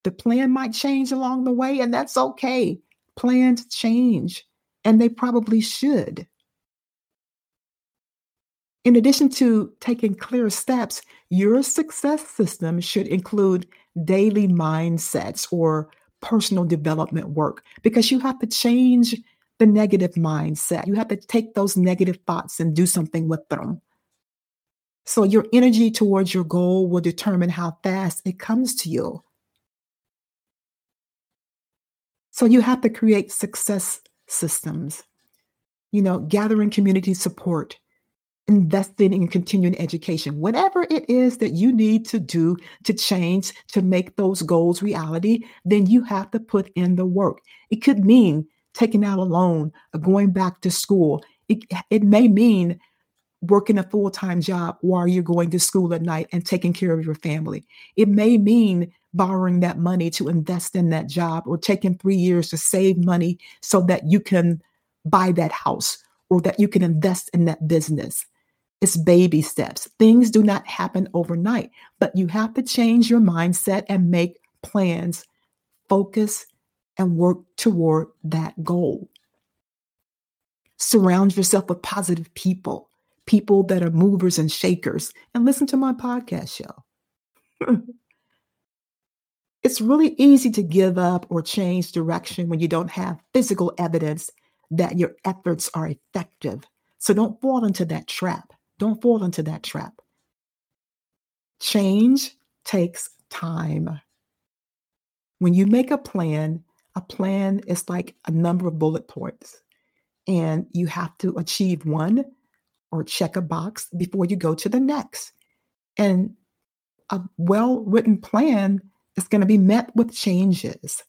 The 0.03 0.11
plan 0.11 0.51
might 0.51 0.73
change 0.73 1.11
along 1.11 1.43
the 1.43 1.51
way, 1.51 1.79
and 1.79 1.93
that's 1.93 2.15
okay. 2.15 2.79
Plans 3.15 3.65
change, 3.67 4.45
and 4.85 5.01
they 5.01 5.09
probably 5.09 5.61
should. 5.61 6.27
In 8.85 8.95
addition 8.95 9.27
to 9.29 9.73
taking 9.81 10.15
clear 10.15 10.49
steps, 10.49 11.01
your 11.29 11.61
success 11.61 12.25
system 12.25 12.79
should 12.79 13.07
include 13.07 13.67
daily 14.05 14.47
mindsets 14.47 15.51
or 15.51 15.89
personal 16.21 16.63
development 16.63 17.29
work 17.31 17.63
because 17.81 18.11
you 18.11 18.19
have 18.19 18.39
to 18.39 18.47
change 18.47 19.15
the 19.59 19.65
negative 19.65 20.13
mindset. 20.15 20.87
You 20.87 20.93
have 20.95 21.07
to 21.09 21.15
take 21.17 21.53
those 21.53 21.77
negative 21.77 22.19
thoughts 22.27 22.59
and 22.59 22.75
do 22.75 22.85
something 22.85 23.27
with 23.27 23.47
them. 23.49 23.81
So, 25.05 25.23
your 25.23 25.45
energy 25.53 25.89
towards 25.91 26.33
your 26.33 26.43
goal 26.43 26.87
will 26.87 27.01
determine 27.01 27.49
how 27.49 27.77
fast 27.83 28.21
it 28.25 28.39
comes 28.39 28.75
to 28.75 28.89
you. 28.89 29.23
So, 32.31 32.45
you 32.45 32.61
have 32.61 32.81
to 32.81 32.89
create 32.89 33.31
success 33.31 34.01
systems. 34.27 35.03
you 35.91 36.01
know, 36.01 36.19
gathering 36.19 36.69
community 36.69 37.13
support, 37.13 37.77
investing 38.47 39.13
in 39.13 39.27
continuing 39.27 39.79
education, 39.79 40.39
whatever 40.39 40.83
it 40.89 41.09
is 41.09 41.37
that 41.39 41.51
you 41.53 41.71
need 41.73 42.05
to 42.07 42.19
do 42.19 42.57
to 42.83 42.93
change, 42.93 43.53
to 43.69 43.81
make 43.81 44.15
those 44.15 44.41
goals 44.41 44.81
reality, 44.83 45.45
then 45.65 45.85
you 45.85 46.03
have 46.03 46.31
to 46.31 46.39
put 46.39 46.69
in 46.75 46.95
the 46.95 47.05
work. 47.05 47.39
It 47.69 47.77
could 47.77 48.05
mean 48.05 48.47
taking 48.77 49.03
out 49.03 49.19
a 49.19 49.23
loan 49.23 49.71
or 49.93 49.99
going 49.99 50.31
back 50.31 50.61
to 50.61 50.71
school. 50.71 51.23
It, 51.49 51.63
it 51.89 52.03
may 52.03 52.27
mean 52.27 52.79
working 53.41 53.77
a 53.77 53.83
full 53.83 54.11
time 54.11 54.41
job 54.41 54.77
while 54.81 55.07
you're 55.07 55.23
going 55.23 55.49
to 55.51 55.59
school 55.59 55.93
at 55.93 56.01
night 56.01 56.27
and 56.31 56.45
taking 56.45 56.73
care 56.73 56.93
of 56.93 57.05
your 57.05 57.15
family. 57.15 57.65
It 57.95 58.07
may 58.07 58.37
mean 58.37 58.91
borrowing 59.13 59.61
that 59.61 59.79
money 59.79 60.09
to 60.11 60.29
invest 60.29 60.75
in 60.75 60.89
that 60.89 61.07
job 61.07 61.43
or 61.47 61.57
taking 61.57 61.97
three 61.97 62.15
years 62.15 62.49
to 62.49 62.57
save 62.57 63.03
money 63.03 63.39
so 63.61 63.81
that 63.81 64.07
you 64.07 64.19
can 64.19 64.61
buy 65.05 65.31
that 65.31 65.51
house 65.51 65.97
or 66.29 66.41
that 66.41 66.59
you 66.59 66.67
can 66.67 66.83
invest 66.83 67.29
in 67.33 67.45
that 67.45 67.67
business. 67.67 68.25
It's 68.79 68.97
baby 68.97 69.41
steps. 69.41 69.89
Things 69.97 70.29
do 70.29 70.43
not 70.43 70.67
happen 70.67 71.07
overnight, 71.15 71.71
but 71.99 72.15
you 72.15 72.27
have 72.27 72.53
to 72.55 72.61
change 72.61 73.09
your 73.09 73.21
mindset 73.21 73.85
and 73.89 74.11
make 74.11 74.39
plans, 74.61 75.25
focus, 75.89 76.45
and 76.97 77.15
work 77.17 77.37
toward 77.55 78.07
that 78.23 78.63
goal. 78.63 79.09
Surround 80.77 81.35
yourself 81.35 81.69
with 81.69 81.81
positive 81.81 82.33
people, 82.33 82.89
people 83.25 83.63
that 83.63 83.83
are 83.83 83.91
movers 83.91 84.37
and 84.37 84.51
shakers, 84.51 85.13
and 85.33 85.45
listen 85.45 85.67
to 85.67 85.77
my 85.77 85.93
podcast 85.93 86.55
show. 86.55 86.83
it's 89.63 89.81
really 89.81 90.15
easy 90.17 90.51
to 90.51 90.63
give 90.63 90.97
up 90.97 91.25
or 91.29 91.41
change 91.41 91.91
direction 91.91 92.49
when 92.49 92.59
you 92.59 92.67
don't 92.67 92.91
have 92.91 93.19
physical 93.33 93.73
evidence 93.77 94.29
that 94.71 94.97
your 94.97 95.13
efforts 95.25 95.69
are 95.73 95.87
effective. 95.87 96.63
So 96.99 97.13
don't 97.13 97.39
fall 97.41 97.65
into 97.65 97.85
that 97.85 98.07
trap. 98.07 98.53
Don't 98.79 99.01
fall 99.01 99.23
into 99.23 99.43
that 99.43 99.63
trap. 99.63 99.93
Change 101.59 102.35
takes 102.65 103.09
time. 103.29 103.99
When 105.39 105.53
you 105.53 105.65
make 105.65 105.91
a 105.91 105.97
plan, 105.97 106.63
a 106.97 107.01
plan 107.01 107.59
is 107.67 107.87
like 107.87 108.15
a 108.25 108.31
number 108.31 108.67
of 108.67 108.79
bullet 108.79 109.07
points, 109.07 109.61
and 110.27 110.65
you 110.73 110.87
have 110.87 111.15
to 111.19 111.37
achieve 111.37 111.85
one 111.85 112.25
or 112.91 113.03
check 113.03 113.35
a 113.35 113.41
box 113.41 113.87
before 113.95 114.25
you 114.25 114.35
go 114.35 114.55
to 114.55 114.67
the 114.67 114.79
next. 114.79 115.31
And 115.95 116.33
a 117.11 117.21
well 117.37 117.81
written 117.81 118.17
plan 118.17 118.81
is 119.15 119.27
going 119.27 119.41
to 119.41 119.47
be 119.47 119.59
met 119.59 119.95
with 119.95 120.11
changes. 120.11 121.03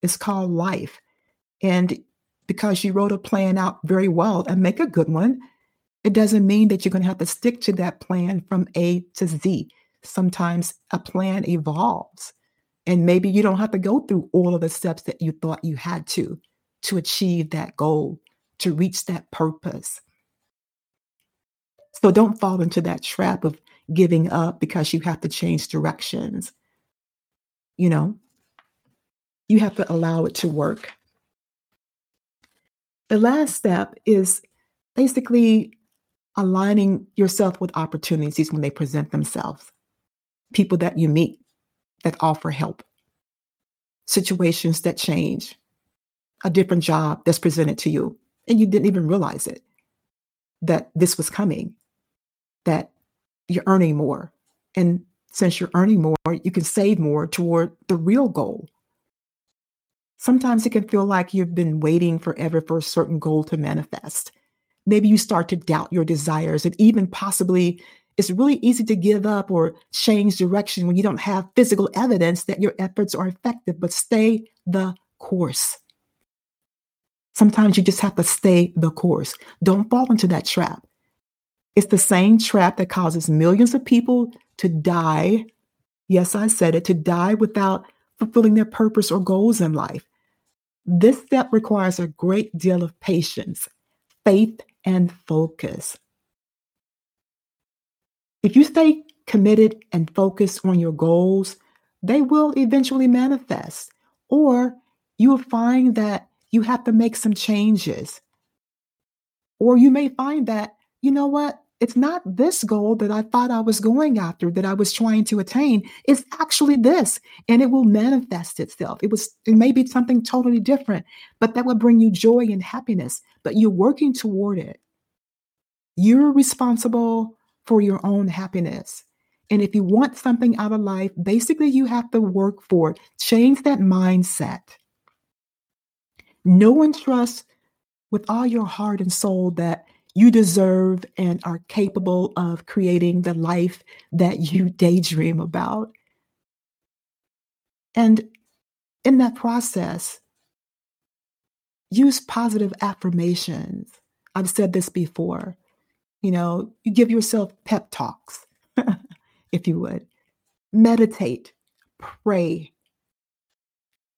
It's 0.00 0.16
called 0.16 0.52
life. 0.52 1.00
And 1.60 1.98
because 2.46 2.84
you 2.84 2.92
wrote 2.92 3.10
a 3.10 3.18
plan 3.18 3.58
out 3.58 3.80
very 3.84 4.08
well 4.08 4.44
and 4.48 4.62
make 4.62 4.78
a 4.78 4.86
good 4.86 5.08
one, 5.08 5.40
it 6.04 6.12
doesn't 6.12 6.46
mean 6.46 6.68
that 6.68 6.84
you're 6.84 6.92
going 6.92 7.02
to 7.02 7.08
have 7.08 7.18
to 7.18 7.26
stick 7.26 7.60
to 7.62 7.72
that 7.72 8.00
plan 8.00 8.44
from 8.48 8.68
A 8.76 9.00
to 9.14 9.26
Z. 9.26 9.68
Sometimes 10.04 10.74
a 10.92 11.00
plan 11.00 11.48
evolves, 11.48 12.32
and 12.86 13.04
maybe 13.04 13.28
you 13.28 13.42
don't 13.42 13.58
have 13.58 13.72
to 13.72 13.78
go 13.78 14.00
through 14.00 14.28
all 14.32 14.54
of 14.54 14.60
the 14.60 14.68
steps 14.68 15.02
that 15.02 15.20
you 15.20 15.32
thought 15.32 15.64
you 15.64 15.76
had 15.76 16.06
to 16.08 16.38
to 16.82 16.96
achieve 16.96 17.50
that 17.50 17.76
goal, 17.76 18.20
to 18.58 18.74
reach 18.74 19.06
that 19.06 19.30
purpose. 19.30 20.00
So 22.02 22.10
don't 22.10 22.38
fall 22.38 22.60
into 22.60 22.80
that 22.82 23.02
trap 23.02 23.44
of 23.44 23.60
giving 23.92 24.30
up 24.30 24.60
because 24.60 24.92
you 24.92 25.00
have 25.00 25.20
to 25.22 25.28
change 25.28 25.68
directions. 25.68 26.52
You 27.76 27.90
know, 27.90 28.18
you 29.48 29.58
have 29.60 29.74
to 29.76 29.92
allow 29.92 30.24
it 30.24 30.34
to 30.36 30.48
work. 30.48 30.92
The 33.08 33.18
last 33.18 33.54
step 33.54 33.94
is 34.04 34.42
basically 34.94 35.72
aligning 36.36 37.06
yourself 37.16 37.60
with 37.60 37.76
opportunities 37.76 38.52
when 38.52 38.60
they 38.60 38.70
present 38.70 39.10
themselves, 39.10 39.72
people 40.52 40.78
that 40.78 40.98
you 40.98 41.08
meet 41.08 41.40
that 42.06 42.16
offer 42.20 42.50
help, 42.50 42.82
situations 44.06 44.80
that 44.82 44.96
change, 44.96 45.58
a 46.44 46.50
different 46.50 46.82
job 46.82 47.20
that's 47.26 47.38
presented 47.38 47.76
to 47.78 47.90
you, 47.90 48.16
and 48.48 48.58
you 48.58 48.66
didn't 48.66 48.86
even 48.86 49.06
realize 49.06 49.46
it 49.46 49.62
that 50.62 50.90
this 50.94 51.18
was 51.18 51.28
coming, 51.28 51.74
that 52.64 52.90
you're 53.48 53.64
earning 53.66 53.96
more. 53.96 54.32
And 54.74 55.02
since 55.32 55.60
you're 55.60 55.70
earning 55.74 56.00
more, 56.00 56.16
you 56.44 56.50
can 56.50 56.64
save 56.64 56.98
more 56.98 57.26
toward 57.26 57.72
the 57.88 57.96
real 57.96 58.28
goal 58.28 58.70
Sometimes 60.18 60.64
it 60.64 60.70
can 60.70 60.88
feel 60.88 61.04
like 61.04 61.34
you've 61.34 61.54
been 61.54 61.80
waiting 61.80 62.18
forever 62.18 62.60
for 62.60 62.78
a 62.78 62.82
certain 62.82 63.18
goal 63.18 63.44
to 63.44 63.56
manifest. 63.56 64.32
Maybe 64.86 65.08
you 65.08 65.18
start 65.18 65.48
to 65.48 65.56
doubt 65.56 65.92
your 65.92 66.04
desires, 66.04 66.64
and 66.64 66.74
even 66.80 67.06
possibly 67.06 67.82
it's 68.16 68.30
really 68.30 68.56
easy 68.56 68.84
to 68.84 68.96
give 68.96 69.26
up 69.26 69.50
or 69.50 69.74
change 69.92 70.36
direction 70.36 70.86
when 70.86 70.96
you 70.96 71.02
don't 71.02 71.20
have 71.20 71.48
physical 71.54 71.90
evidence 71.94 72.44
that 72.44 72.62
your 72.62 72.74
efforts 72.78 73.14
are 73.14 73.28
effective, 73.28 73.78
but 73.78 73.92
stay 73.92 74.50
the 74.66 74.94
course. 75.18 75.78
Sometimes 77.34 77.76
you 77.76 77.82
just 77.82 78.00
have 78.00 78.14
to 78.14 78.22
stay 78.22 78.72
the 78.76 78.90
course. 78.90 79.34
Don't 79.62 79.90
fall 79.90 80.10
into 80.10 80.26
that 80.28 80.46
trap. 80.46 80.86
It's 81.74 81.88
the 81.88 81.98
same 81.98 82.38
trap 82.38 82.78
that 82.78 82.88
causes 82.88 83.28
millions 83.28 83.74
of 83.74 83.84
people 83.84 84.32
to 84.56 84.68
die. 84.70 85.44
Yes, 86.08 86.34
I 86.34 86.46
said 86.46 86.74
it, 86.74 86.86
to 86.86 86.94
die 86.94 87.34
without 87.34 87.84
fulfilling 88.18 88.54
their 88.54 88.64
purpose 88.64 89.10
or 89.10 89.20
goals 89.20 89.60
in 89.60 89.74
life. 89.74 90.08
This 90.86 91.20
step 91.20 91.48
requires 91.52 91.98
a 91.98 92.06
great 92.06 92.56
deal 92.56 92.82
of 92.82 92.98
patience, 93.00 93.68
faith, 94.24 94.60
and 94.86 95.12
focus. 95.26 95.98
If 98.46 98.54
you 98.54 98.62
stay 98.62 99.02
committed 99.26 99.84
and 99.90 100.08
focused 100.14 100.64
on 100.64 100.78
your 100.78 100.92
goals, 100.92 101.56
they 102.00 102.22
will 102.22 102.54
eventually 102.56 103.08
manifest. 103.08 103.90
Or 104.28 104.76
you 105.18 105.30
will 105.30 105.38
find 105.38 105.96
that 105.96 106.28
you 106.52 106.62
have 106.62 106.84
to 106.84 106.92
make 106.92 107.16
some 107.16 107.34
changes. 107.34 108.20
Or 109.58 109.76
you 109.76 109.90
may 109.90 110.10
find 110.10 110.46
that, 110.46 110.76
you 111.02 111.10
know 111.10 111.26
what, 111.26 111.60
it's 111.80 111.96
not 111.96 112.22
this 112.24 112.62
goal 112.62 112.94
that 112.94 113.10
I 113.10 113.22
thought 113.22 113.50
I 113.50 113.62
was 113.62 113.80
going 113.80 114.16
after, 114.16 114.48
that 114.52 114.64
I 114.64 114.74
was 114.74 114.92
trying 114.92 115.24
to 115.24 115.40
attain. 115.40 115.82
It's 116.06 116.24
actually 116.38 116.76
this, 116.76 117.18
and 117.48 117.60
it 117.60 117.72
will 117.72 117.82
manifest 117.82 118.60
itself. 118.60 119.00
It 119.02 119.10
was, 119.10 119.28
it 119.44 119.56
may 119.56 119.72
be 119.72 119.88
something 119.88 120.22
totally 120.22 120.60
different, 120.60 121.04
but 121.40 121.54
that 121.54 121.66
will 121.66 121.74
bring 121.74 121.98
you 121.98 122.12
joy 122.12 122.42
and 122.42 122.62
happiness. 122.62 123.20
But 123.42 123.56
you're 123.56 123.70
working 123.70 124.14
toward 124.14 124.60
it. 124.60 124.80
You're 125.96 126.30
responsible 126.30 127.36
for 127.66 127.80
your 127.80 128.00
own 128.04 128.28
happiness. 128.28 129.04
And 129.50 129.62
if 129.62 129.74
you 129.74 129.84
want 129.84 130.16
something 130.16 130.56
out 130.56 130.72
of 130.72 130.80
life, 130.80 131.12
basically 131.22 131.68
you 131.68 131.86
have 131.86 132.10
to 132.10 132.20
work 132.20 132.62
for 132.62 132.90
it. 132.90 133.00
Change 133.18 133.62
that 133.62 133.78
mindset. 133.78 134.62
No 136.44 136.72
one 136.72 136.92
trusts 136.92 137.44
with 138.10 138.24
all 138.28 138.46
your 138.46 138.66
heart 138.66 139.00
and 139.00 139.12
soul 139.12 139.50
that 139.52 139.86
you 140.14 140.30
deserve 140.30 141.04
and 141.16 141.40
are 141.44 141.60
capable 141.68 142.32
of 142.36 142.66
creating 142.66 143.22
the 143.22 143.34
life 143.34 143.84
that 144.12 144.52
you 144.52 144.70
daydream 144.70 145.40
about. 145.40 145.92
And 147.94 148.28
in 149.04 149.18
that 149.18 149.34
process, 149.34 150.20
use 151.90 152.20
positive 152.20 152.72
affirmations. 152.80 153.90
I've 154.34 154.50
said 154.50 154.72
this 154.72 154.88
before. 154.88 155.56
You 156.26 156.32
know, 156.32 156.72
you 156.84 156.92
give 156.92 157.10
yourself 157.10 157.52
pep 157.64 157.88
talks, 157.90 158.46
if 159.52 159.66
you 159.68 159.78
would. 159.80 160.06
Meditate, 160.72 161.52
pray, 161.98 162.72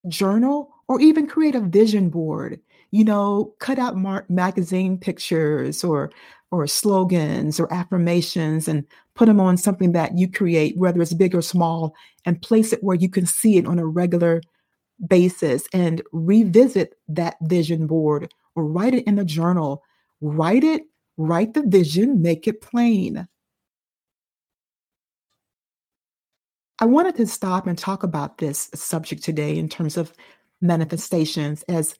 journal, 0.08 0.70
or 0.88 1.00
even 1.00 1.26
create 1.26 1.54
a 1.54 1.60
vision 1.60 2.08
board 2.08 2.60
you 2.90 3.04
know, 3.04 3.54
cut 3.58 3.78
out 3.78 3.96
mar- 3.96 4.26
magazine 4.28 4.98
pictures 4.98 5.84
or 5.84 6.10
or 6.50 6.66
slogans 6.66 7.60
or 7.60 7.70
affirmations 7.72 8.68
and 8.68 8.86
put 9.14 9.26
them 9.26 9.38
on 9.38 9.58
something 9.58 9.92
that 9.92 10.16
you 10.16 10.30
create, 10.30 10.78
whether 10.78 11.02
it's 11.02 11.12
big 11.12 11.34
or 11.34 11.42
small, 11.42 11.94
and 12.24 12.40
place 12.40 12.72
it 12.72 12.82
where 12.82 12.96
you 12.96 13.08
can 13.08 13.26
see 13.26 13.58
it 13.58 13.66
on 13.66 13.78
a 13.78 13.84
regular 13.84 14.40
basis 15.06 15.68
and 15.74 16.00
revisit 16.12 16.94
that 17.06 17.36
vision 17.42 17.86
board 17.86 18.32
or 18.54 18.64
write 18.64 18.94
it 18.94 19.06
in 19.06 19.18
a 19.18 19.24
journal. 19.24 19.82
Write 20.22 20.64
it, 20.64 20.82
write 21.18 21.52
the 21.52 21.62
vision, 21.62 22.22
make 22.22 22.48
it 22.48 22.62
plain. 22.62 23.28
I 26.80 26.84
wanted 26.86 27.16
to 27.16 27.26
stop 27.26 27.66
and 27.66 27.76
talk 27.76 28.04
about 28.04 28.38
this 28.38 28.70
subject 28.72 29.22
today 29.22 29.58
in 29.58 29.68
terms 29.68 29.96
of 29.96 30.12
manifestations 30.60 31.64
as 31.64 31.96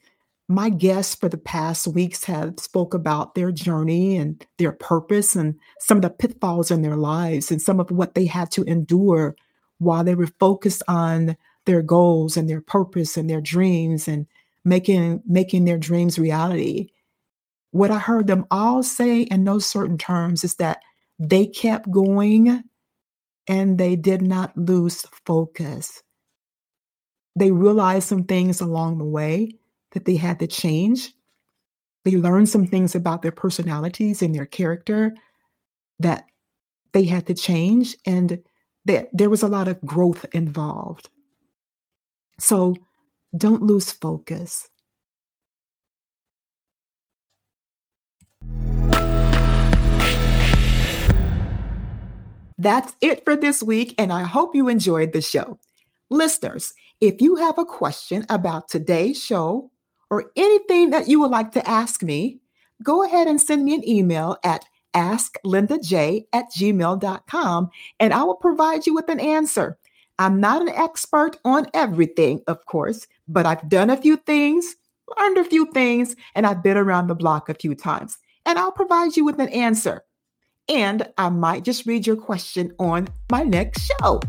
my 0.47 0.69
guests 0.69 1.13
for 1.13 1.29
the 1.29 1.37
past 1.37 1.85
weeks 1.85 2.23
have 2.23 2.55
spoke 2.59 2.93
about 2.93 3.35
their 3.35 3.51
journey 3.51 4.17
and 4.17 4.45
their 4.57 4.71
purpose 4.71 5.35
and 5.35 5.55
some 5.79 5.97
of 5.97 6.01
the 6.01 6.09
pitfalls 6.09 6.71
in 6.71 6.81
their 6.81 6.95
lives 6.95 7.51
and 7.51 7.61
some 7.61 7.79
of 7.79 7.91
what 7.91 8.15
they 8.15 8.25
had 8.25 8.49
to 8.51 8.63
endure 8.63 9.35
while 9.77 10.03
they 10.03 10.15
were 10.15 10.29
focused 10.39 10.81
on 10.87 11.37
their 11.65 11.81
goals 11.81 12.35
and 12.35 12.49
their 12.49 12.61
purpose 12.61 13.15
and 13.15 13.29
their 13.29 13.41
dreams 13.41 14.07
and 14.07 14.25
making 14.65 15.21
making 15.27 15.65
their 15.65 15.77
dreams 15.77 16.17
reality 16.17 16.89
what 17.71 17.91
I 17.91 17.99
heard 17.99 18.27
them 18.27 18.45
all 18.49 18.83
say 18.83 19.21
in 19.21 19.43
no 19.43 19.59
certain 19.59 19.97
terms 19.97 20.43
is 20.43 20.55
that 20.55 20.79
they 21.19 21.45
kept 21.45 21.91
going 21.91 22.63
and 23.47 23.77
they 23.77 23.95
did 23.95 24.21
not 24.21 24.57
lose 24.57 25.05
focus. 25.25 26.01
They 27.35 27.51
realized 27.51 28.07
some 28.07 28.23
things 28.23 28.61
along 28.61 28.97
the 28.97 29.05
way 29.05 29.51
that 29.91 30.05
they 30.05 30.15
had 30.15 30.39
to 30.39 30.47
change. 30.47 31.13
They 32.05 32.15
learned 32.15 32.49
some 32.49 32.65
things 32.65 32.95
about 32.95 33.21
their 33.21 33.31
personalities 33.31 34.21
and 34.21 34.33
their 34.33 34.45
character 34.45 35.15
that 35.99 36.25
they 36.91 37.03
had 37.03 37.27
to 37.27 37.33
change, 37.33 37.95
and 38.05 38.39
that 38.85 39.09
there 39.13 39.29
was 39.29 39.43
a 39.43 39.47
lot 39.47 39.67
of 39.67 39.79
growth 39.81 40.25
involved. 40.31 41.09
So 42.39 42.75
don't 43.37 43.61
lose 43.61 43.91
focus. 43.91 44.69
That's 52.59 52.93
it 52.99 53.23
for 53.23 53.37
this 53.37 53.63
week, 53.63 53.95
and 53.97 54.11
I 54.11 54.23
hope 54.23 54.53
you 54.53 54.67
enjoyed 54.67 55.13
the 55.13 55.21
show. 55.21 55.57
Listeners, 56.09 56.73
if 56.99 57.21
you 57.21 57.37
have 57.37 57.57
a 57.57 57.63
question 57.63 58.25
about 58.27 58.67
today's 58.67 59.23
show 59.23 59.71
or 60.09 60.31
anything 60.35 60.89
that 60.89 61.07
you 61.07 61.21
would 61.21 61.31
like 61.31 61.53
to 61.53 61.67
ask 61.67 62.03
me, 62.03 62.39
go 62.83 63.03
ahead 63.03 63.27
and 63.27 63.39
send 63.39 63.63
me 63.63 63.75
an 63.75 63.87
email 63.87 64.35
at 64.43 64.65
asklindaj 64.93 66.25
at 66.33 66.45
gmail.com 66.51 67.69
and 67.99 68.13
I 68.13 68.23
will 68.23 68.35
provide 68.35 68.85
you 68.85 68.93
with 68.93 69.07
an 69.07 69.19
answer. 69.19 69.77
I'm 70.17 70.41
not 70.41 70.61
an 70.61 70.69
expert 70.69 71.37
on 71.45 71.67
everything, 71.73 72.41
of 72.47 72.65
course, 72.65 73.07
but 73.29 73.45
I've 73.45 73.69
done 73.69 73.89
a 73.89 73.95
few 73.95 74.17
things, 74.17 74.75
learned 75.17 75.37
a 75.37 75.45
few 75.45 75.71
things, 75.71 76.17
and 76.35 76.45
I've 76.45 76.63
been 76.63 76.75
around 76.75 77.07
the 77.07 77.15
block 77.15 77.47
a 77.47 77.53
few 77.53 77.73
times. 77.73 78.17
And 78.45 78.59
I'll 78.59 78.71
provide 78.71 79.15
you 79.15 79.23
with 79.23 79.39
an 79.39 79.49
answer. 79.49 80.03
And 80.69 81.07
I 81.17 81.29
might 81.29 81.63
just 81.63 81.85
read 81.85 82.05
your 82.05 82.15
question 82.15 82.73
on 82.79 83.07
my 83.31 83.43
next 83.43 83.91
show. 83.99 84.21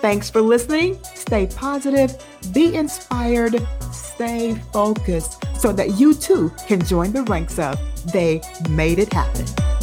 Thanks 0.00 0.30
for 0.30 0.40
listening. 0.40 0.98
Stay 1.14 1.46
positive, 1.46 2.16
be 2.52 2.74
inspired, 2.76 3.66
stay 3.90 4.54
focused 4.72 5.44
so 5.58 5.72
that 5.72 5.98
you 5.98 6.14
too 6.14 6.50
can 6.68 6.84
join 6.84 7.12
the 7.12 7.24
ranks 7.24 7.58
of 7.58 7.78
They 8.12 8.40
Made 8.70 9.00
It 9.00 9.12
Happen. 9.12 9.75